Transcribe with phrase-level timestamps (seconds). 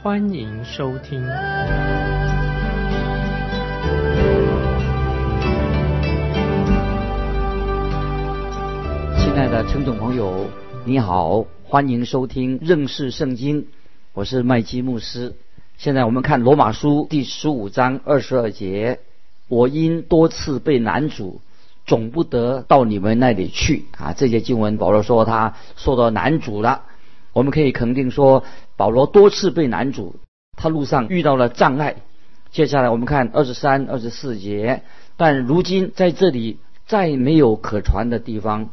[0.00, 1.20] 欢迎收听。
[9.16, 10.46] 亲爱的听众朋友，
[10.84, 13.66] 你好，欢迎收听认识圣经，
[14.12, 15.34] 我是麦基牧师。
[15.76, 19.00] 现在我们看罗马书第十五章二十二节，
[19.48, 21.40] 我因多次被难主。
[21.86, 24.12] 总不得到你们那里去啊！
[24.12, 26.82] 这些经文，保罗说他受到难主了。
[27.32, 28.44] 我们可以肯定说，
[28.78, 30.14] 保罗多次被难主，
[30.56, 31.96] 他路上遇到了障碍。
[32.52, 34.82] 接下来我们看二十三、二十四节，
[35.16, 38.70] 但如今在这里再没有可传的地方，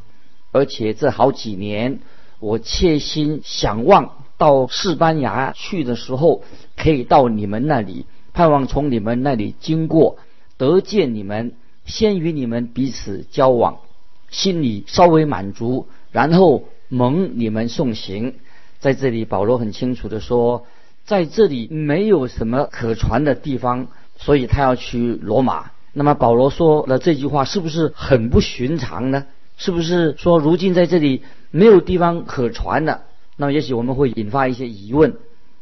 [0.52, 2.00] 而且这好几年，
[2.40, 6.44] 我切心想望到西班牙去的时候，
[6.78, 10.18] 可以到你们那里，盼望从你们那里经过，
[10.58, 11.54] 得见你们。
[11.86, 13.78] 先与你们彼此交往，
[14.32, 18.34] 心里稍微满足，然后蒙你们送行。
[18.86, 20.68] 在这里，保罗很清楚的说，
[21.06, 25.72] 在这里没有什么可传的地方，所以他要去罗马。
[25.92, 29.26] 那么保罗说了这句话，是不是很不寻常呢？
[29.58, 33.02] 是不是说如今在这里没有地方可传了？
[33.38, 35.16] 那么也许我们会引发一些疑问：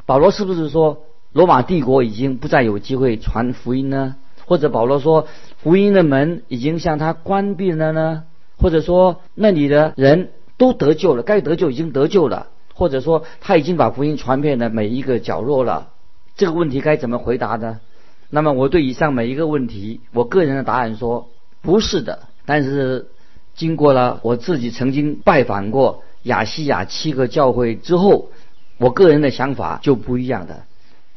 [0.05, 4.17] 保罗是不是说罗马帝国已经不再有机会传福音呢？
[4.43, 8.23] 或者保罗说福音的门已经向他关闭了呢？
[8.57, 12.47] 或者说那里的人都得救了，该得救已经得救了？
[12.73, 15.89] 或者说他已经把福音传遍了每一个角落了？
[16.35, 17.79] 这个问题该怎么回答呢？
[18.29, 21.29] 那么我对以上每一个问题，我个人的答案说
[21.61, 22.19] 不是的。
[22.45, 23.07] 但是
[23.55, 28.29] 经过了我自己曾经拜访过亚细亚七个教会之后，
[28.79, 30.63] 我个人的想法就不一样的。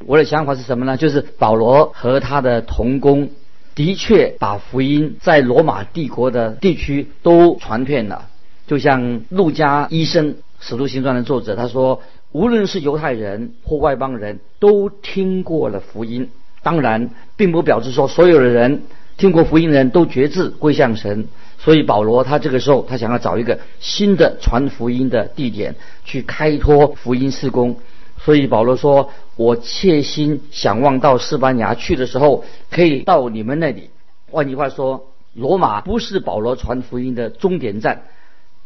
[0.05, 0.99] 我的想法是什么呢？
[0.99, 3.31] 就是保罗和他的同工
[3.75, 8.29] 的确把福音在罗马帝国的地区都传遍了。
[8.67, 10.35] 就像路加医生
[10.69, 16.29] 《使徒行传》的作者他说，无论是犹太人或外邦人都听过了福音。
[16.61, 18.83] 当然，并不表示说所有的人
[19.17, 21.29] 听过福音的人都决志归向神。
[21.57, 27.77] 所以保罗他这个时候他想要找一个新的传福音的地点去开拓福音事工。
[28.19, 33.91] 所以保罗说：“我切心想望到西班牙去的时候，可以到你们那里。”
[34.33, 38.03] 换句话说，罗马不是保罗传福音的终点站，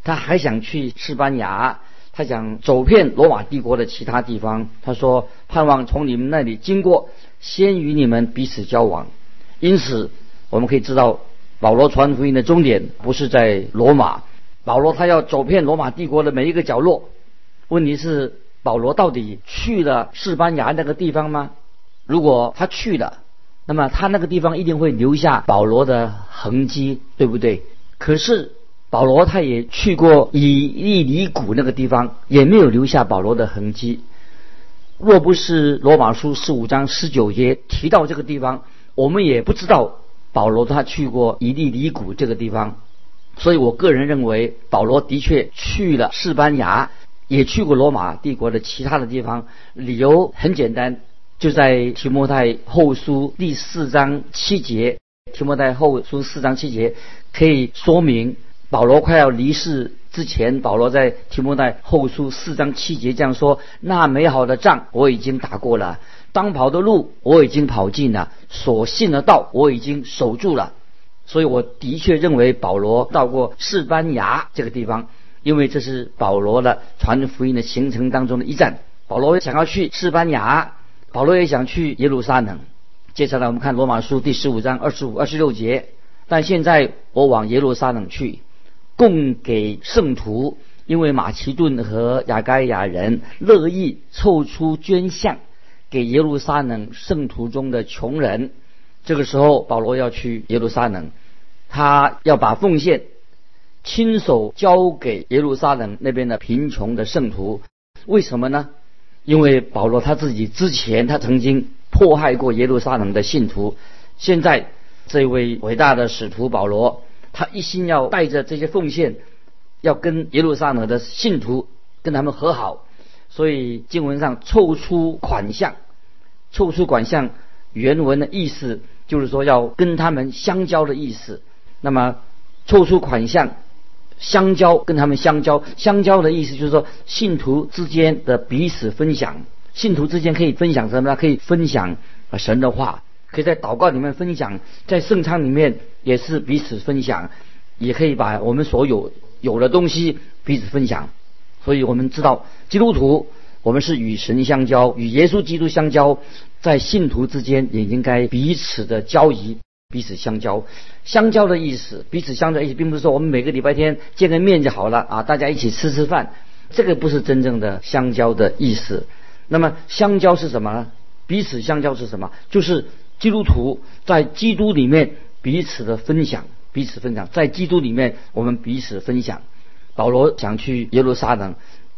[0.03, 1.81] 他还想去西班牙，
[2.20, 4.69] 他想走遍罗马帝国的其他地方。
[4.82, 7.08] 他说：“盼望从你们那里经过，
[7.41, 9.06] 先与你们彼此交往。”
[9.58, 10.10] 因此，
[10.50, 11.20] 我们可以知道，
[11.60, 14.22] 保罗传福音的终点不是在罗马。
[14.64, 17.08] 保罗他要走遍罗马帝国的每一个角落。
[17.69, 18.34] 问题是。
[18.62, 21.52] 保罗到底去了西班牙那个地方吗？
[22.04, 23.22] 如果他去了，
[23.64, 27.62] 那么他那个地方一定会留下保罗的痕迹，对不对？
[27.97, 28.52] 可是
[28.90, 34.00] 保罗他也去过以利里谷那个地方，也没有留下保罗的痕迹。
[34.98, 38.64] 若不是罗马书十五章十九节提到这个地方，
[38.94, 39.96] 我们也不知道
[40.32, 42.76] 保罗他去过以利里谷这个地方。
[43.38, 46.90] 所以我个人认为，保罗的确去了西班牙。
[47.28, 51.00] 也去过罗马帝国的其他的地方，理由很简单，
[51.38, 54.98] 就在提摩太后书第四章七节。
[55.32, 56.96] 提摩太后书四章七节
[57.32, 58.34] 可以说明
[58.70, 65.98] 保罗快要离世之前，保罗在提摩太后书四章七节这样说：“那美好的仗我已经打过了，
[66.32, 70.72] 当跑的路我已经跑尽了，所信的道我已经守住了。”
[71.26, 75.08] 所以我的确认为保罗到过西班牙这个地方。
[75.42, 78.81] 因为这是保罗的传福音的行程当中的一站。
[79.08, 80.75] 保罗想要去西班牙，
[81.12, 82.58] 保罗也想去耶路撒冷。
[83.14, 85.87] 接下来我们看罗马书第十五章二十五、二十六节。
[86.28, 88.40] 但现在我往耶路撒冷去，
[88.96, 95.38] 供给圣徒，因为马其顿和亚该亚人乐意凑出捐项
[95.90, 98.50] 给耶路撒冷圣徒中的穷人。
[99.04, 101.10] 这个时候，保罗要去耶路撒冷，
[101.69, 103.02] 他要把奉献。
[103.82, 107.62] 亲手交给耶路撒冷那边的贫穷的圣徒，
[108.04, 108.69] 为什么呢？
[109.25, 113.76] 因为保罗他自己之前他曾经迫害过耶路撒冷的信徒，
[114.19, 114.70] 现在
[115.06, 117.04] 这位伟大的使徒保罗，
[117.40, 119.16] 他一心要带着这些奉献，
[119.81, 121.69] 要跟耶路撒冷的信徒
[122.02, 122.84] 跟他们和好，
[123.31, 125.76] 所以经文上凑出款项，
[126.52, 127.31] 凑出款项
[127.72, 131.40] 原文的意思就是说要跟他们相交的意思。
[131.81, 132.16] 那么
[132.66, 133.56] 凑出款项，
[134.19, 141.16] 相交跟他们相交，相交的意思就是说信徒之间的彼此分享，信徒之间可以分享什么呢？
[141.16, 141.96] 可以分享
[142.36, 147.31] 神的话，可以在祷告里面分享，在圣餐里面也是彼此分享，
[147.79, 151.11] 也可以把我们所有有的东西彼此分享。
[151.64, 153.26] 所以我们知道基督徒。
[153.62, 156.17] 我们是与神相交，与耶稣基督相交，
[156.62, 159.58] 在信徒之间也应该彼此的交谊，
[159.91, 160.64] 彼此相交。
[161.05, 166.32] 相交的意思，彼此相交意思，并不是说我们每个礼拜天见个面就好了啊，大家一起吃吃饭，
[166.70, 169.06] 这个不是真正的相交的意思。
[169.46, 170.93] 那么相交是什么呢？
[171.26, 172.32] 彼此相交是什么？
[172.50, 172.87] 就是
[173.19, 179.42] 基督徒在基督里面彼此的分享，彼此分享，在基督里面我们彼此分享。
[179.94, 181.54] 保罗想去耶路撒冷，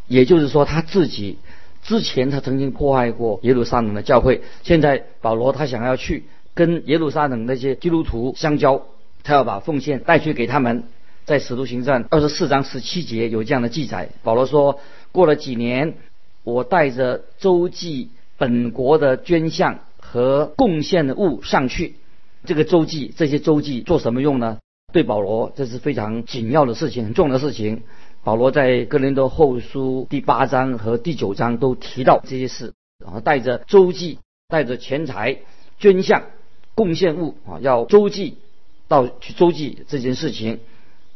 [0.08, 1.38] 也就是说他自己。
[1.82, 6.24] 之前他曾经破坏过耶路撒冷的教会，现在保罗他想要去
[6.54, 8.82] 跟耶路撒冷那些基督徒相交，
[9.24, 10.84] 他要把奉献带去给他们。
[11.24, 14.80] 在使徒行传二十四章十七节有这样的记载，保罗说：
[15.12, 15.94] 过了几年，
[16.42, 21.94] 我带着周记本国的捐项和贡献的物上去。
[22.44, 24.58] 这个周记，这些周记做什么用呢？
[24.92, 27.82] 对保罗这是非常紧要的事情，很重要的事情。
[28.24, 32.72] 保罗在哥林多后书第八章和第九章都提到这些事，
[33.02, 34.18] 然后带着周记、
[34.48, 35.38] 带着钱财、
[35.78, 36.24] 捐项、
[36.74, 38.38] 贡献物啊，要周记
[38.86, 40.60] 到去周记这件事情。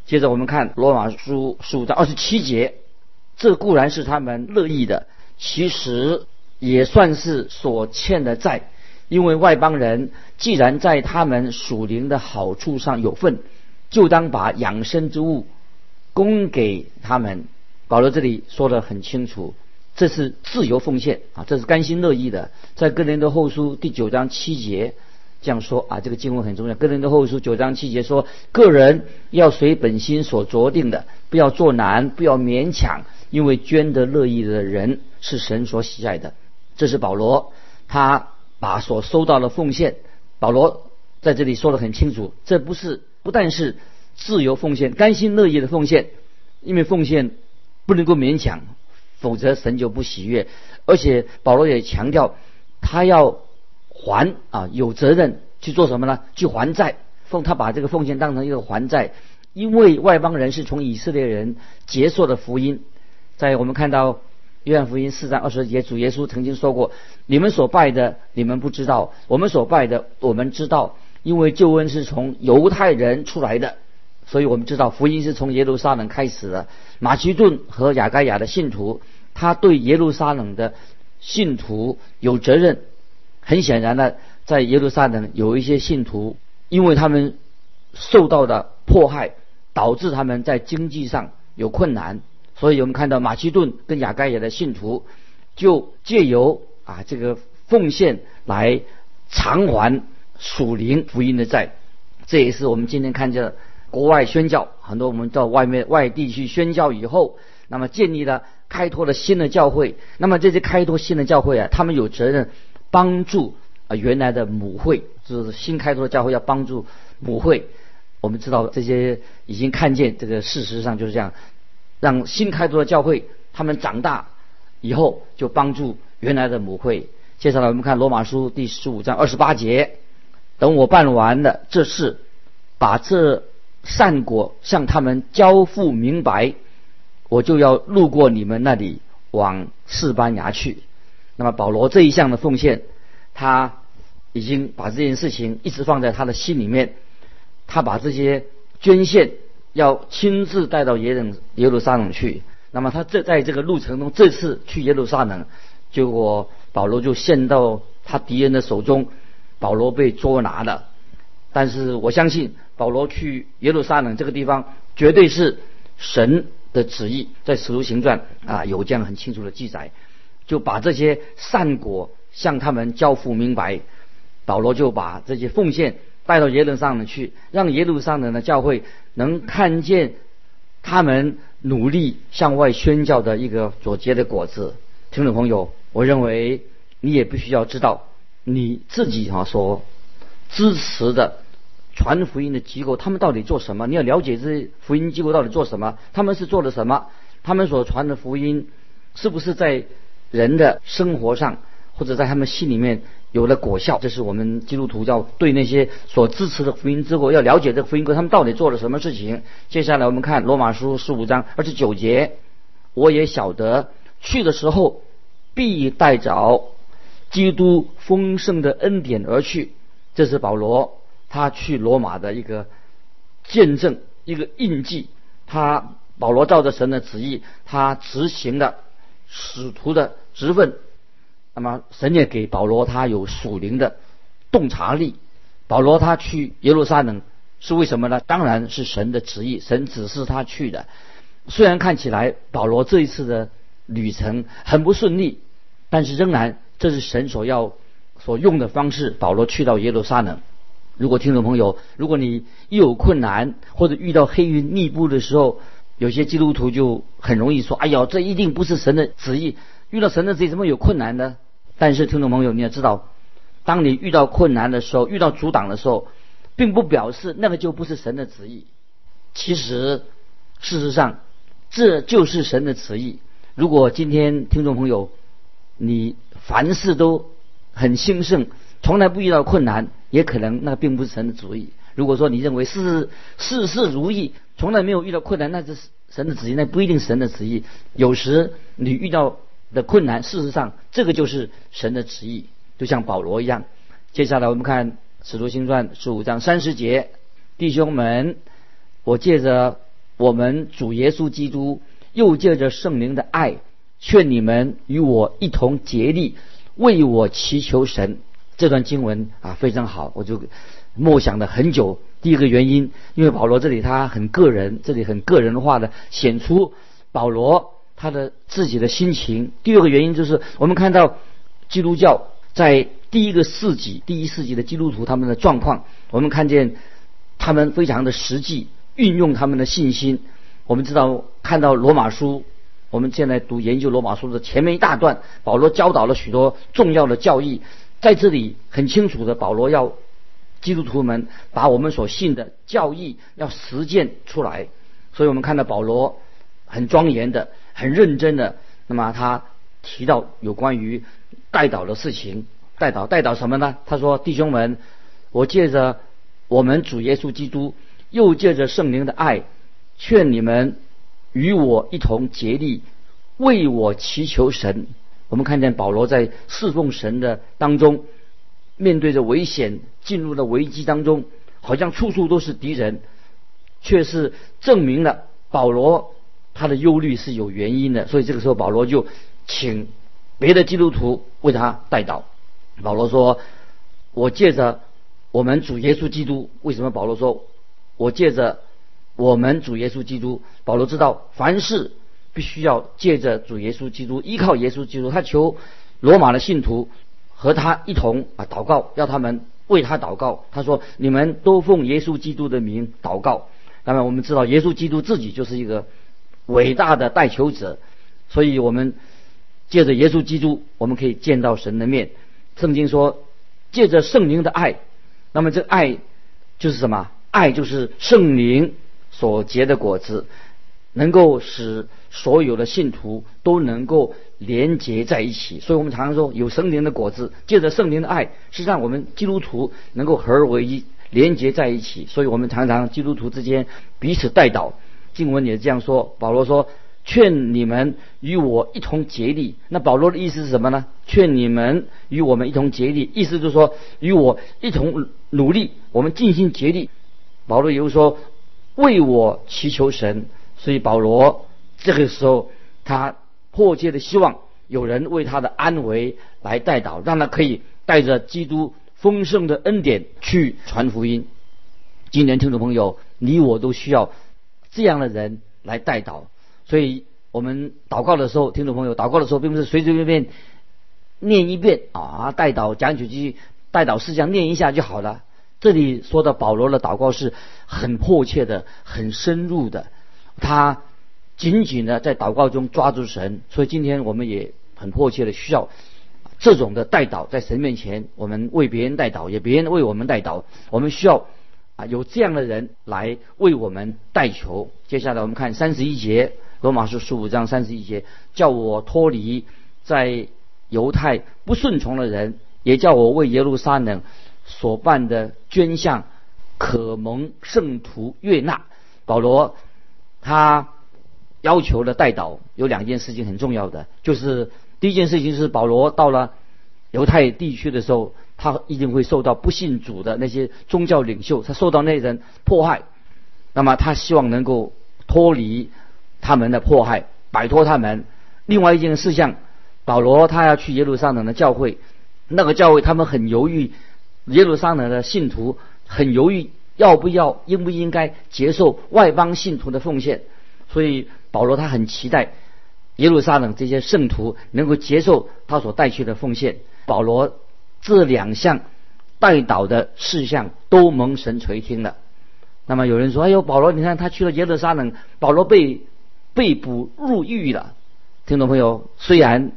[0.06, 2.74] 接着我们看罗马书十五章二十七节，
[3.36, 5.06] 这固然是他们乐意的，
[5.36, 6.26] 其实
[6.58, 8.70] 也算是所欠的债，
[9.08, 13.38] 因为外邦人既然在他们属灵的好处上有份，
[13.90, 15.46] 就当把养生之物。
[16.12, 17.44] 供给他们，
[17.88, 19.54] 保罗这里说的很清楚，
[19.96, 22.50] 这是自由奉献啊，这是甘心乐意的。
[22.74, 24.94] 在哥林多后书第九章七节
[25.42, 26.74] 这样说啊，这个经文很重要。
[26.74, 36.32] 哥林多后书九章七节说，个人要随本心所酌定的，不要做难，不要勉强，因为捐得乐意的人是神所喜爱的。
[36.78, 37.52] 这是保罗
[37.88, 38.28] 他
[38.66, 39.94] 把所收到的奉献，
[40.40, 40.90] 保罗
[41.20, 43.76] 在这里说的很清楚，这不是不但是。
[44.16, 46.06] 自由奉献，甘心乐意的奉献，
[46.62, 47.32] 因为奉献
[47.84, 48.62] 不能够勉强，
[49.18, 50.48] 否则神就不喜悦。
[50.86, 52.34] 而且保罗也强调，
[52.80, 53.40] 他要
[53.90, 56.20] 还啊，有责任去做什么呢？
[56.34, 56.96] 去还债。
[57.26, 59.12] 奉他把这个奉献当成一个还债，
[59.52, 62.84] 因为外邦人是从以色列人接受的福音。
[63.36, 64.20] 在我们看到
[64.66, 66.90] 约翰福音四章二十节，主耶稣曾经说过
[67.26, 73.76] ：“你们所拜的，你们不知道；我们所拜的，我们知道，因为救恩是从犹太人出来的。”
[74.26, 76.66] 所以我们知道福音是从耶路撒冷开始的。
[76.98, 79.00] 马其顿和雅盖亚的信徒，
[79.34, 80.74] 他对耶路撒冷的
[81.20, 82.80] 信徒有责任。
[83.40, 84.16] 很显然的，
[84.46, 86.36] 在耶路撒冷有一些信徒，
[86.68, 87.38] 因为他们
[87.94, 89.34] 受到的迫害，
[89.72, 92.20] 导致他们在经济上有困难。
[92.56, 95.06] 所以我们看到马其顿跟雅盖亚的信徒，
[95.54, 98.80] 就借由啊这个奉献来
[99.28, 100.02] 偿还
[100.38, 101.74] 属灵福音的债。
[102.26, 103.52] 这也是我们今天看见。
[103.88, 107.38] 国外宣教，很多我们到外面外地去宣教以后，
[107.68, 109.94] 那么建立了开拓了新的教会。
[110.18, 112.50] 那么这些开拓新的教会啊，他们有责任
[112.90, 113.54] 帮助
[113.86, 116.84] 啊原来的母会，就是新开拓的教会要帮助
[117.20, 117.68] 母会。
[118.20, 121.32] 我们知道这些已经看见这个事实上就是这样，
[122.00, 124.28] 让新开拓的教会他们长大
[124.80, 127.08] 以后就帮助原来的母会。
[127.38, 129.98] 接下来我们看罗马书第十五章二十八节，
[130.58, 132.18] 等我办完了这事，
[132.78, 133.44] 把这。
[133.88, 136.54] 善果向他们交付明白，
[137.28, 139.00] 我就要路过你们那里
[139.30, 140.82] 往士班牙去。
[141.36, 142.82] 那么保罗这一项的奉献，
[143.32, 143.74] 他
[144.32, 146.94] 已经把这件事情一直放在他的心里面。
[147.68, 148.46] 他把这些
[148.80, 149.34] 捐献
[149.76, 152.42] 要亲自带到耶冷耶路撒冷去。
[152.72, 155.46] 那么他这在这个路程中，这次去耶路撒冷，
[155.92, 159.06] 结果保罗就陷到他敌人的手中，
[159.58, 160.88] 保罗被捉拿了。
[161.52, 162.56] 但是我相信。
[162.78, 165.60] 保罗去耶路撒冷这个地方，绝对是
[165.96, 169.92] 神的旨意，在使徒行传啊有这样很清楚的记载，
[170.46, 173.80] 就把这些善果向他们交付明白。
[174.44, 178.82] 保罗就把这些奉献带到耶路撒冷去，让耶路撒冷的教会
[179.14, 180.14] 能看见
[180.82, 184.74] 他们努力向外宣教的一个所结的果子。
[185.10, 186.62] 听众朋友，我认为
[187.00, 188.08] 你也必须要知道
[188.44, 189.84] 你自己哈所
[190.50, 191.38] 支持的。
[191.98, 193.86] 传福音的机构，他们到底做什么？
[193.86, 195.96] 你要了解这些福音机构到底做什么？
[196.12, 197.06] 他们是做了什么？
[197.42, 198.68] 他们所传的福音，
[199.14, 199.86] 是不是在
[200.30, 201.62] 人的生活上，
[201.94, 203.00] 或者在他们心里面
[203.36, 203.98] 有了果效。
[204.00, 209.42] 这是我们基督徒要对那些所支持的福音之国要了解这个福音国他们到底做了什么事情。
[209.68, 212.38] 接下来我们看罗马书十五章二十九节，
[212.94, 213.90] 我也晓得
[214.20, 215.02] 去的时候
[215.52, 216.64] 必带着
[217.30, 219.72] 基督丰盛的恩典而去。
[220.14, 222.66] 这是保罗他去罗马的一个
[223.44, 225.08] 见证，一个印记。
[225.46, 228.76] 他保罗照着神的旨意，他执行了
[229.28, 230.78] 使徒的职分。
[231.56, 233.96] 那么神也给保罗他有属灵的
[234.52, 235.16] 洞察力。
[235.66, 237.22] 保罗他去耶路撒冷
[237.58, 238.20] 是为什么呢？
[238.20, 240.86] 当然是神的旨意，神指示他去的。
[241.48, 243.48] 虽然看起来保罗这一次的
[243.86, 245.40] 旅程很不顺利，
[245.90, 247.72] 但是仍然这是神所要。
[248.18, 250.40] 所用的方式，保罗去到耶路撒冷。
[250.96, 255.60] 如果听众朋友，如果你一有困难或者遇到黑云密布的时候，
[255.98, 259.58] 有些基督徒就很容易说：“哎呀，这一定不是神的旨意。”
[259.90, 261.36] 遇到神的旨意，怎么有困难呢？
[261.78, 263.08] 但是听众朋友，你要知道，
[263.64, 266.08] 当你遇到困难的时候，遇到阻挡的时候，
[266.56, 268.66] 并不表示那个就不是神的旨意。
[269.34, 270.02] 其实，
[270.60, 271.20] 事实上，
[271.68, 273.18] 这就是神的旨意。
[273.54, 275.10] 如果今天听众朋友，
[275.76, 277.26] 你凡事都
[277.72, 278.46] 很兴盛，
[278.82, 281.70] 从来不遇到困难，也可能那并不是神的旨意。
[281.94, 282.82] 如果说你认为事
[283.36, 285.76] 事事事如意，从来没有遇到困难，那是
[286.08, 287.64] 神的旨意，那不一定神的旨意。
[287.94, 289.38] 有时你遇到
[289.76, 292.46] 的困难，事实上这个就是神的旨意，
[292.78, 293.62] 就像保罗一样。
[294.12, 294.92] 接下来我们看
[295.22, 297.10] 《使徒行传》十五章三十节，
[297.58, 298.38] 弟兄们，
[299.04, 299.78] 我借着
[300.16, 301.82] 我们主耶稣基督，
[302.14, 303.58] 又借着圣灵的爱，
[304.00, 306.36] 劝你们与我一同竭力。
[306.76, 308.18] 为我祈求神，
[308.56, 310.42] 这段经文啊非常好，我就
[310.94, 312.00] 默想了很久。
[312.22, 316.72] 第一个原因，因为保罗这里他很个人，这里很个人化的显出
[317.12, 319.52] 保罗他的自己的心情。
[319.62, 321.16] 第二个原因就是，我们看到
[321.68, 326.76] 基督教在第一个世纪、第一世纪的基督徒他们的状况，我们看见
[327.38, 330.20] 他们非常的实际，运用他们的信心。
[330.66, 332.44] 我们知道看到罗马书。
[332.88, 337.60] 我们现在读研究罗马书的前面一大段，保罗教导了许多重要的教义，
[338.00, 339.92] 在这里很清楚的，保罗要
[340.60, 344.68] 基督徒们把我们所信的教义要实践出来。
[345.12, 346.20] 所以我们看到保罗
[346.64, 348.56] 很庄严的、很认真的，
[348.86, 349.44] 那么他
[349.82, 351.04] 提到有关于
[351.50, 352.46] 代祷的事情，
[352.78, 353.76] 代祷代祷什么呢？
[353.84, 354.78] 他说：“弟兄们，
[355.30, 356.00] 我借着
[356.48, 357.74] 我们主耶稣基督，
[358.10, 359.42] 又借着圣灵的爱，
[359.98, 360.78] 劝你们。”
[361.32, 362.80] 与我一同竭力
[363.36, 364.86] 为我祈求神。
[365.28, 368.06] 我们看见保罗在侍奉神的当中，
[368.78, 371.24] 面对着危险，进入了危机当中，
[371.60, 373.02] 好像处处都是敌人，
[373.82, 376.14] 却是证明了保罗
[376.56, 378.06] 他的忧虑是有原因的。
[378.06, 379.06] 所以这个时候，保罗就
[379.46, 379.88] 请
[380.38, 382.22] 别的基督徒为他代祷。
[382.82, 383.38] 保罗说
[384.14, 384.80] ：“我借着
[385.30, 386.90] 我们主耶稣基督，为什么？
[386.90, 387.44] 保罗说
[387.96, 388.60] 我借着。”
[389.18, 391.92] 我们主耶稣基督，保罗知道凡事
[392.34, 395.10] 必须要借着主耶稣基督，依靠耶稣基督。
[395.10, 395.56] 他求
[396.00, 396.90] 罗马的信徒
[397.34, 400.44] 和他一同啊祷告，要他们为他祷告。
[400.50, 403.48] 他说：“你们都奉耶稣基督的名祷告。”
[403.84, 405.86] 那么我们知道耶稣基督自己就是一个
[406.46, 407.78] 伟大的代求者，
[408.28, 408.94] 所以我们
[409.68, 412.10] 借着耶稣基督，我们可以见到神的面。
[412.56, 413.22] 圣经说，
[413.70, 414.76] 借着圣灵的爱，
[415.32, 415.98] 那么这爱
[416.58, 417.10] 就是什么？
[417.30, 418.74] 爱就是圣灵。
[419.12, 420.26] 所结的果子，
[420.92, 425.58] 能够使所有的信徒都能够连结在一起。
[425.58, 432.04] 所以我们常常说，有圣灵的果子，借着圣灵的爱，是让我们基督徒能够合而为一，连结在一起。
[432.04, 433.66] 所以我们常常基督徒之间
[433.98, 434.72] 彼此代祷。
[435.16, 436.68] 经文也这样说，保罗说
[437.04, 440.86] ：“劝你们与我一同竭力。”那保罗的意思是什么呢？
[441.06, 446.90] 劝你们与我们一同竭力，意思就是说与我一同努力，我们尽心竭力。
[447.48, 448.18] 保罗又说。
[448.76, 450.26] 为我祈求神，
[450.58, 451.46] 所以保罗
[451.78, 452.50] 这个时候
[452.84, 453.16] 他
[453.50, 461.26] 迫切的希望有人为他的安危来代祷，让他可以带着基督丰盛的恩典去传福音。
[462.10, 464.10] 今年听众朋友，你我都需要
[464.76, 466.24] 这样的人来代祷。
[466.66, 470.26] 所以我们祷告的时候，听众朋友祷告的时候，并不是随随便便
[471.18, 473.36] 念一遍啊，代祷讲几句
[473.70, 475.22] 代祷事项念一下就好了。
[475.60, 477.32] 这里说的保罗的祷告是
[477.64, 479.86] 很迫切的、很深入的，
[480.38, 480.82] 他
[481.38, 483.40] 紧紧的在祷告中抓住神。
[483.48, 485.70] 所以今天我们也很迫切的需要
[486.38, 490.44] 这种的代祷，在神面前，我们为别人代祷，也别人为我们代祷。
[490.70, 491.26] 我们需要
[491.76, 494.70] 啊有这样的人来为我们代求。
[494.88, 498.04] 接下来我们看三十一节，罗马书十五章三十一节，
[498.34, 499.44] 叫我脱离
[499.84, 500.28] 在
[500.68, 502.38] 犹太不顺从的人。
[502.62, 504.02] 也叫我为耶路撒冷
[504.44, 506.02] 所办的捐项
[506.58, 508.64] 可蒙圣徒悦纳。
[509.04, 509.54] 保罗
[510.20, 510.70] 他
[511.42, 516.32] 要求的代祷有两件事情很重要的，就是第一件事情是保罗到了
[516.90, 522.82] 犹太地区的时候，他一定会受到不信主的那些宗教领袖，他受到那人迫害，
[523.52, 524.72] 那么他希望能够
[525.06, 525.70] 脱离
[526.20, 528.04] 他们的迫害，摆脱他们。
[528.46, 529.36] 另外一件事项，
[529.84, 531.78] 保罗他要去耶路撒冷的教会，
[532.28, 533.72] 那个教会他们很犹豫，
[534.26, 536.50] 耶路撒冷的信徒很犹豫。
[536.76, 540.20] 要不要应不应该接受外邦信徒的奉献？
[540.68, 542.34] 所以保罗他很期待
[542.96, 546.58] 耶路撒冷这些圣徒能够接受他所带去的奉献。
[546.84, 547.38] 保罗
[547.86, 548.62] 这两项
[549.20, 551.96] 带导的事项都蒙神垂听了。
[552.66, 555.82] 那么有人说：“哎呦，保罗，你看他去了耶路撒冷，保罗被
[556.34, 557.74] 被捕入狱了。”
[558.26, 559.52] 听众朋友，虽然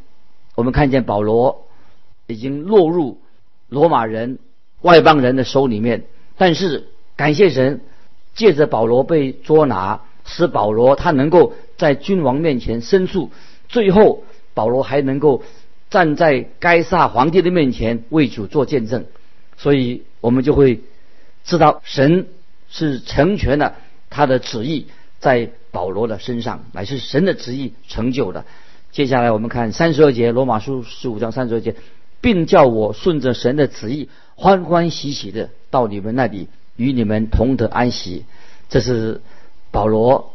[0.53, 1.65] 我们看见保罗
[2.27, 3.17] 已经落入
[3.67, 4.37] 罗马人
[4.81, 6.03] 外邦人的手里面，
[6.37, 6.87] 但是。
[7.15, 7.81] 感谢神，
[8.33, 13.29] 借着保罗被捉拿，使保罗他能够在君王面前申诉，
[13.67, 15.43] 最后保罗还能够
[15.89, 19.05] 站在该撒皇帝的面前为主做见证，
[19.57, 20.81] 所以我们就会
[21.43, 22.27] 知道神
[22.69, 23.75] 是成全了
[24.09, 24.87] 他的旨意
[25.19, 28.45] 在保罗的身上，乃是神的旨意成就的。
[28.91, 31.75] 接下来我们看三十二节，罗马书十五章三十二节，
[32.21, 36.47] 并叫我顺着神的旨意欢欢喜喜的到你们那里。
[36.75, 38.23] 与你们同得安息，
[38.69, 39.19] 这是
[39.69, 40.31] 保罗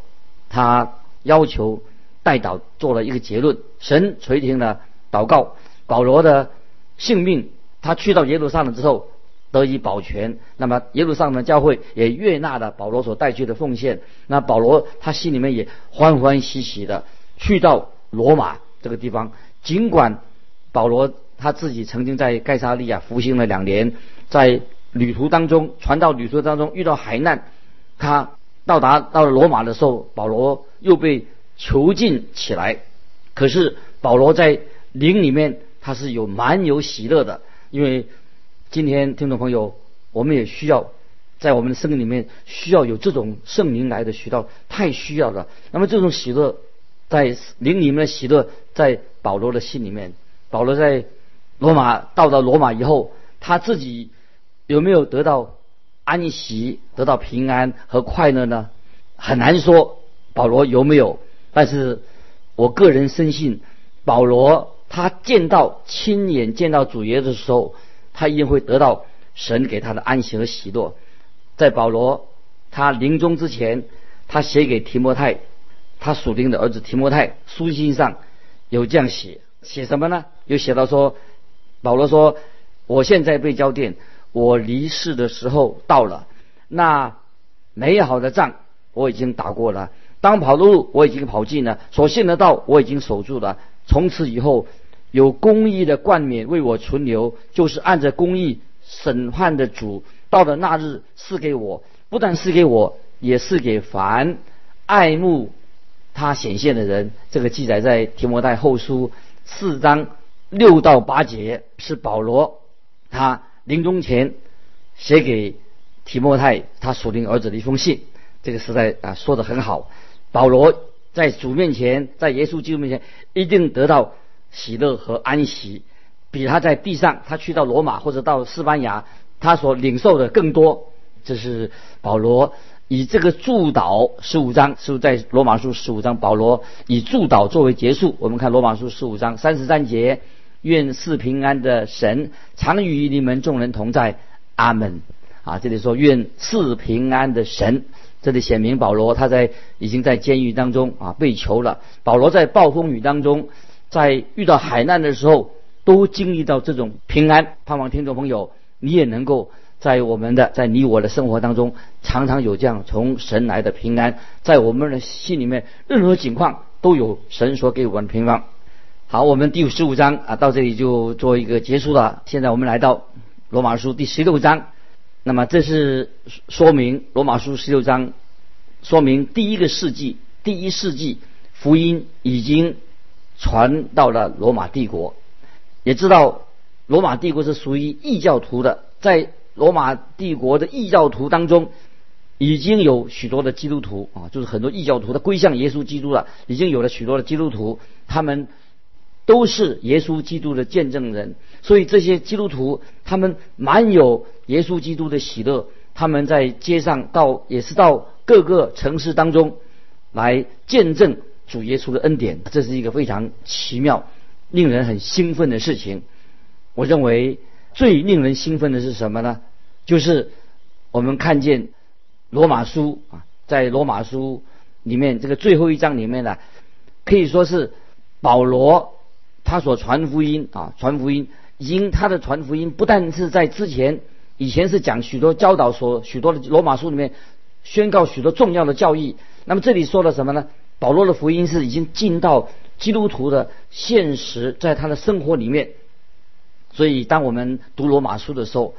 [0.50, 1.82] 他要求
[2.22, 3.56] 代祷做了一个结论。
[3.78, 4.82] 神垂听了
[5.14, 5.54] 祷告，
[5.86, 6.50] 保罗的
[6.98, 7.50] 性命，
[7.82, 9.06] 他去到耶路撒冷之后
[9.52, 10.38] 得以保全。
[10.56, 14.00] 那么耶路撒冷教会也悦纳了保罗所带去的奉献。
[14.26, 17.04] 那保罗他心里面也欢欢喜喜的
[17.36, 19.30] 去到罗马这个地方。
[19.62, 20.18] 尽管
[20.72, 23.94] 保罗他自己曾经在盖萨利亚服刑了两年，
[24.28, 24.60] 在。
[24.94, 27.48] 旅途当中，传道旅途当中遇到海难，
[27.98, 28.30] 他
[28.64, 32.78] 到达到罗马的时候，保罗又被囚禁起来。
[33.34, 34.60] 可是保罗在
[34.94, 38.06] 灵里面他是有蛮有喜乐的，因为
[38.70, 39.74] 今天听众朋友，
[40.12, 40.92] 我们也需要
[41.38, 45.48] 在我们的生命里面需要有这种圣灵来的渠道，太需要了。
[45.72, 46.56] 那么这种喜乐
[47.08, 50.14] 在灵里面的喜乐，在保罗的心里面，
[50.48, 51.04] 保罗在
[51.58, 54.10] 罗马到达罗马以后，他自己。
[54.66, 55.56] 有没有得到
[56.04, 58.70] 安息、得到平安和快乐呢？
[59.14, 59.98] 很难说。
[60.32, 61.18] 保罗有没有？
[61.52, 62.00] 但是
[62.56, 63.60] 我个人深信，
[64.06, 67.74] 保罗他见到、亲眼见到主耶稣的时候，
[68.12, 70.94] 他一定会得到神给他的安息和喜乐。
[71.56, 72.28] 在保罗
[72.70, 73.86] 他临终之前，
[74.28, 75.40] 他写给提摩太，
[75.98, 78.18] 他属灵的儿子提摩太书信上
[78.68, 80.26] 有这样写，写什么呢？
[80.44, 81.16] 有写到说，
[81.82, 82.36] 保罗说
[82.86, 83.96] ：“我现在被交电。”
[84.30, 86.28] 我离世的时候到了，
[86.68, 87.16] 那
[87.72, 88.54] 美好的仗
[88.92, 93.58] 我已经打过了，当跑的路我已经跑尽了，所信的道我已经守住了。
[93.86, 94.66] 从此以后，
[95.14, 104.38] 有公义的冠冕为我存留，就是按着公义审判的主，到了那日赐给我，不但赐给我，也是给凡
[104.86, 105.52] 爱慕
[106.14, 107.12] 他显现的人。
[107.30, 109.12] 这个记载在提摩太后书
[109.44, 110.08] 四章
[110.50, 112.60] 六到八节，是保罗
[113.08, 113.42] 他。
[113.62, 114.34] 临终前
[114.96, 115.54] 写给
[116.04, 118.00] 提摩太他属灵儿子的一封信，
[118.42, 119.92] 这个实在啊说的很好。
[120.32, 120.74] 保罗
[121.12, 123.00] 在主面前，在耶稣基督面前，
[123.32, 124.14] 一定得到
[124.54, 125.82] 喜乐和安息，
[126.30, 129.04] 比他在地上，他去到罗马或者到西班牙，
[129.40, 130.84] 他所领受的更多。
[131.24, 132.54] 这是保罗
[132.88, 138.16] 以这个祝祷十五章，是不是在罗马书十五章，保罗以祝祷作为结束。
[138.18, 140.20] 我们看罗马书十五章三十三节。
[140.64, 144.18] 愿赐平安的神常与你们众人同在，
[144.54, 145.02] 阿门。
[145.42, 147.84] 啊，这里说愿赐平安的神，
[148.22, 151.80] 这里显明保罗他在已经在监狱当中啊被囚了。
[152.02, 153.48] 保罗在暴风雨当中，
[153.90, 155.50] 在遇到海难的时候，
[155.84, 157.56] 都经历到这种平安。
[157.64, 168.44] 盼望听众朋友，你也能够在我们的在你我的生活当中，常常有这样从神来的平安，在我们的心里面，任何情况都有神所给我们的平安。
[169.06, 172.22] 好，我们第十五章啊，到这里就做一个结束了。
[172.26, 173.04] 现在我们来到
[173.50, 174.68] 罗马书第十六章，
[175.22, 176.10] 那么这是
[176.48, 178.12] 说明罗马书十六章
[178.82, 181.18] 说明第一个世纪，第一世纪
[181.52, 182.76] 福音已经
[183.44, 185.14] 传到了罗马帝国。
[185.82, 186.46] 也知道
[186.86, 191.68] 罗马帝国是属于异教徒的，在罗马帝国的异教徒当中，
[192.38, 197.78] 已经有许多的基督徒啊，就是很多异教徒他归向耶稣基督了，已经有了许多的基督徒，
[198.08, 198.48] 他们。
[199.26, 209.56] 都是耶稣基督的见证人，所以这些基督徒他们满有耶稣基督的喜乐，他们在街上到也是到各个城市当中
[210.12, 214.06] 来见证主耶稣的恩典，这是一个非常奇妙、
[214.50, 216.02] 令人很兴奋的事情。
[216.74, 217.38] 我认为
[217.72, 219.40] 最令人兴奋的是什么呢？
[219.86, 220.30] 就是
[220.90, 221.68] 我们看见
[222.30, 224.42] 罗马书啊，在罗马书
[224.82, 226.38] 里面这个最后一章里面呢，
[227.04, 227.72] 可以说是
[228.20, 228.94] 保罗
[229.44, 231.28] 他所传福音啊，传福音，
[231.58, 234.00] 因他的传福音不但是在之前
[234.36, 237.12] 以前是讲许多教导所许多的罗马书里面
[237.62, 240.48] 宣告许多重要的教义，那么这里说了什么呢？
[240.84, 245.70] 保罗的福音是已经进到基督徒的现实，在他的生活里面。
[246.74, 248.74] 所以，当我们读罗马书的时候，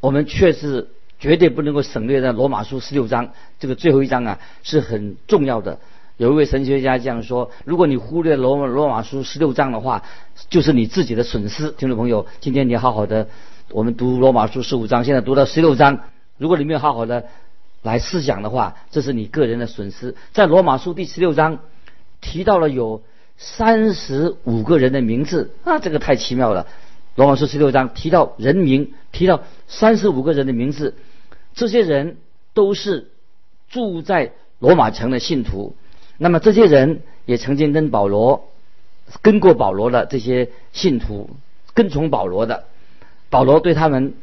[0.00, 2.32] 我们却是绝对不能够省略的。
[2.32, 5.78] 罗马书十六章这个最后一章啊，是很重要的。
[6.18, 10.02] 有一位神学家这样说：如果你忽略罗罗马书十六章的话，
[10.50, 11.70] 就是你自己的损失。
[11.70, 13.26] 听众朋友，今天你好好的，
[13.70, 16.00] 我们读罗马书十五章，现在读到十六章，
[16.36, 17.24] 如果你没有好好的
[17.82, 20.14] 来思想的话，这是你个人的损失。
[20.32, 21.58] 在罗马书第十六章
[22.20, 23.02] 提到了有
[23.36, 26.66] 三十五个人的名字啊，这个太奇妙了。
[27.16, 30.94] 罗马书十六章提到人名，提到三十五个人的名字，
[31.54, 32.16] 这些人
[32.54, 33.10] 都是
[33.68, 35.76] 住在罗马城的信徒。
[36.16, 38.48] 那么这些人也曾经跟保罗
[39.20, 41.30] 跟过保罗的这些信徒，
[41.74, 42.64] 跟从保罗的。
[43.28, 44.14] 保罗对他们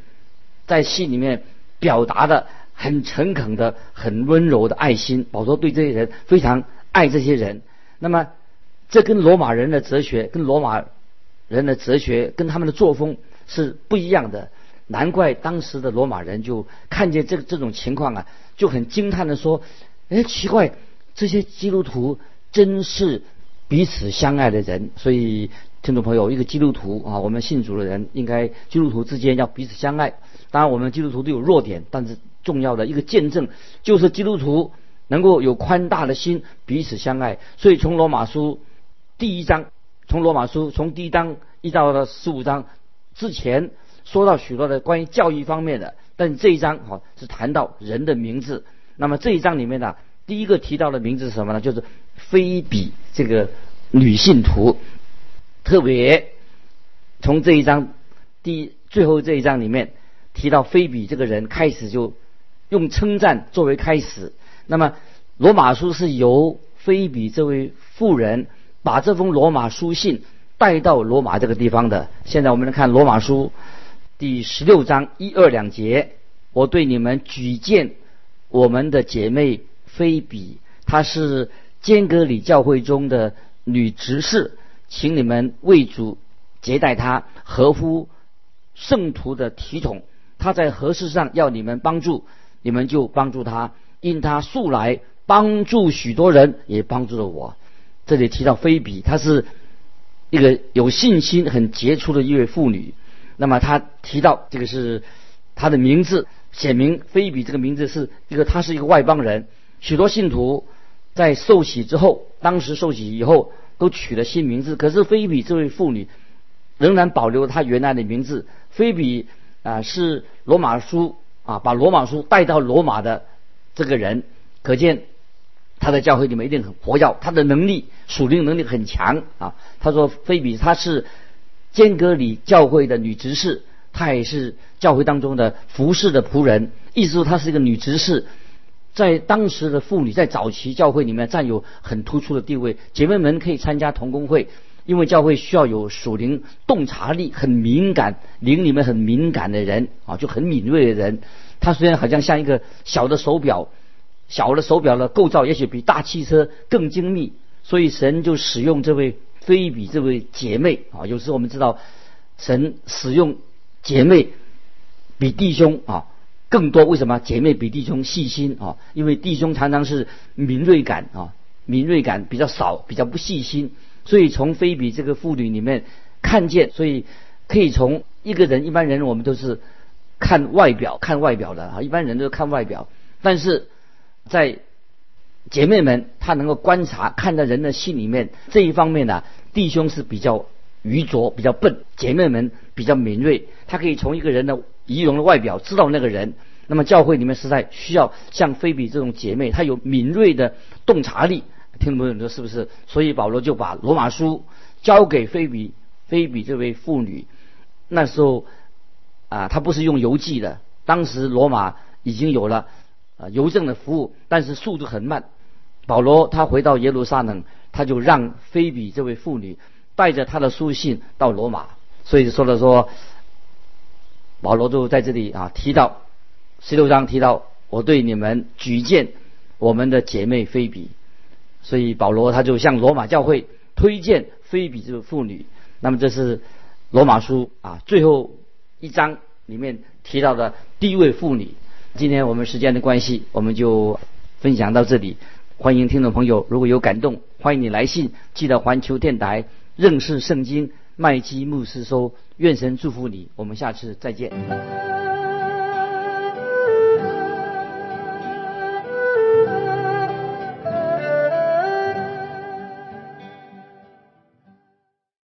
[0.65, 1.43] 在信里面
[1.79, 2.47] 表达的
[2.79, 5.25] 很诚恳的、很温柔的爱心。
[5.29, 7.61] 保罗对这些人非常爱这些人。
[7.99, 8.27] 那么
[8.89, 10.85] 这跟罗马人的哲学，跟罗马。
[11.49, 14.51] 人的哲学跟他们的作风是不一样的，
[14.85, 19.63] 难怪当时的罗马人就看见这个这种情况啊，就很惊叹的说
[20.09, 20.73] ：“哎，奇怪，
[21.15, 22.19] 这些基督徒
[22.51, 23.23] 真是
[23.67, 25.49] 彼此相爱的人。”所以，
[25.81, 30.13] 听众朋友，一个基督徒啊，我们信主的人应该基督徒之间要彼此相爱。
[30.51, 33.49] 当然，我们基督徒都有弱点，但是重要的一个见证
[33.83, 34.71] 就是基督徒
[35.07, 37.39] 能够有宽大的心，彼此相爱。
[37.57, 38.59] 所以，从罗马书
[39.17, 39.65] 第一章。
[40.07, 42.65] 从罗马书从第一章一到了十五章
[43.13, 43.69] 之前，
[44.05, 48.65] 说到许多的关于教育方面的，但这一章哈是谈到人的名字。
[48.95, 51.61] 那么这一章里面呢，第一个提到的名字是什么呢？
[51.61, 51.83] 就是
[52.15, 53.49] 菲比这个
[53.91, 54.77] 女信徒。
[55.63, 56.31] 特别
[57.21, 57.93] 从这一章
[58.41, 59.93] 第最后这一章里面
[60.33, 62.13] 提到菲比这个人，开始就
[62.69, 64.33] 用称赞作为开始。
[64.65, 64.93] 那么
[65.37, 68.47] 罗马书是由菲比这位妇人。
[68.81, 70.23] 把这封罗马书信
[70.57, 72.07] 带到罗马这个地方的。
[72.23, 73.51] 现在我们来看罗马书
[74.17, 76.13] 第十六章一二两节。
[76.53, 77.95] 我对你们举荐
[78.47, 81.51] 我们的姐妹菲比，她是
[81.81, 86.17] 坚格里教会中的女执事，请你们为主
[86.61, 88.07] 接待她，合乎
[88.75, 90.03] 圣徒的体统。
[90.37, 92.25] 她在何事上要你们帮助，
[92.61, 97.55] 你们就帮助他，因他素来帮助许多人，也帮助了我。
[98.05, 99.45] 这里提到菲比，她是
[100.31, 102.95] 一个有信心、很杰出的一位妇女。
[103.37, 105.03] 那么她提到这个是
[105.53, 109.47] 她的名字，写明菲比这个名字是一个，她是一个外邦人。
[109.79, 110.67] 许多信徒
[111.13, 116.07] 在受洗之后，当时受洗以后都取了新名字，可是菲比这位妇女
[116.79, 118.47] 仍然保留她原来的名字。
[118.71, 119.27] 菲比
[119.61, 121.15] 啊，是罗马书
[121.49, 123.25] 啊，把罗马书带到罗马的
[123.75, 124.23] 这个人，
[124.61, 125.03] 可见。
[125.81, 129.55] 他在教会里面一定很活跃，他的能力属灵能力很强啊。
[129.79, 131.05] 他说菲比她是
[131.71, 136.73] 坚格里教会的女执事，她也是教会当中的服侍的仆人。
[136.93, 138.27] 意思说她是一个女执事，
[138.93, 142.75] 在当时的妇女在早期教会里面占有很突出的地位。
[142.91, 144.49] 姐妹们可以参加同工会，
[144.89, 151.19] 因为教会需要有属灵洞察力很敏感、灵里面很敏感的人啊，就很敏锐的人。
[151.59, 153.69] 他虽然好像像一个小的手表。
[154.29, 161.05] 小的手表的构造也许比大汽车更精密，所以神就使用这位菲比这位姐妹啊。
[161.05, 161.77] 有时我们知道，
[162.39, 163.35] 神使用
[163.83, 164.29] 姐妹
[165.19, 166.05] 比弟兄啊
[166.47, 166.83] 更多。
[166.85, 168.77] 为什么姐妹比弟兄细心啊？
[168.95, 171.33] 因为弟兄常常是敏锐感啊，
[171.65, 173.73] 敏锐感比较少，比较不细心。
[174.09, 175.85] 所以从菲比这个妇女里面
[176.21, 177.05] 看见，所以
[177.47, 179.59] 可以从一个人，一般人我们都是
[180.19, 182.89] 看外表，看外表的啊，一般人都是看外表，
[183.21, 183.67] 但是。
[184.29, 184.59] 在
[185.49, 190.45] 姐妹们，她能够观察看在人的心里面这一方面呢，弟兄是比较
[190.83, 196.35] 愚拙、比较笨，姐妹们比较敏锐，她可以从一个人的仪容的外表知道那个人。
[196.67, 200.53] 那么教会里面实在需要像菲比这种姐妹，她有敏锐的
[200.85, 201.43] 洞察力。
[201.79, 202.67] 听众朋友说是不是？
[202.87, 204.43] 所以保罗就把罗马书
[204.81, 205.73] 交给菲比，
[206.07, 207.25] 菲比这位妇女，
[207.87, 208.45] 那时候
[209.29, 212.67] 啊，他不是用邮寄的，当时罗马已经有了
[213.17, 215.25] 啊邮政的服务，但是速度很慢。
[215.87, 219.57] 保罗他回到耶路撒冷，他就让菲比这位妇女
[219.95, 221.67] 带着他的书信到罗马，
[222.03, 222.89] 所以说了说，
[224.41, 226.01] 保罗就在这里啊提到
[226.59, 229.13] 十六章提到我对你们举荐
[229.57, 230.89] 我们的姐妹菲比，
[231.61, 235.45] 所以保罗他就向罗马教会推荐菲比这个妇女。
[235.79, 236.41] 那么这是
[236.91, 238.31] 罗马书啊最后
[238.79, 241.53] 一章里面提到的第一位妇女。
[241.95, 243.99] 今天我们时间的关系，我们就
[244.39, 245.17] 分享到这里。
[245.57, 249.45] 欢迎听众朋友，如果有感动，欢迎你来信，记得环球电台
[249.75, 252.13] 认识圣经麦基牧师收。
[252.37, 254.31] 愿神祝福你，我们下次再见。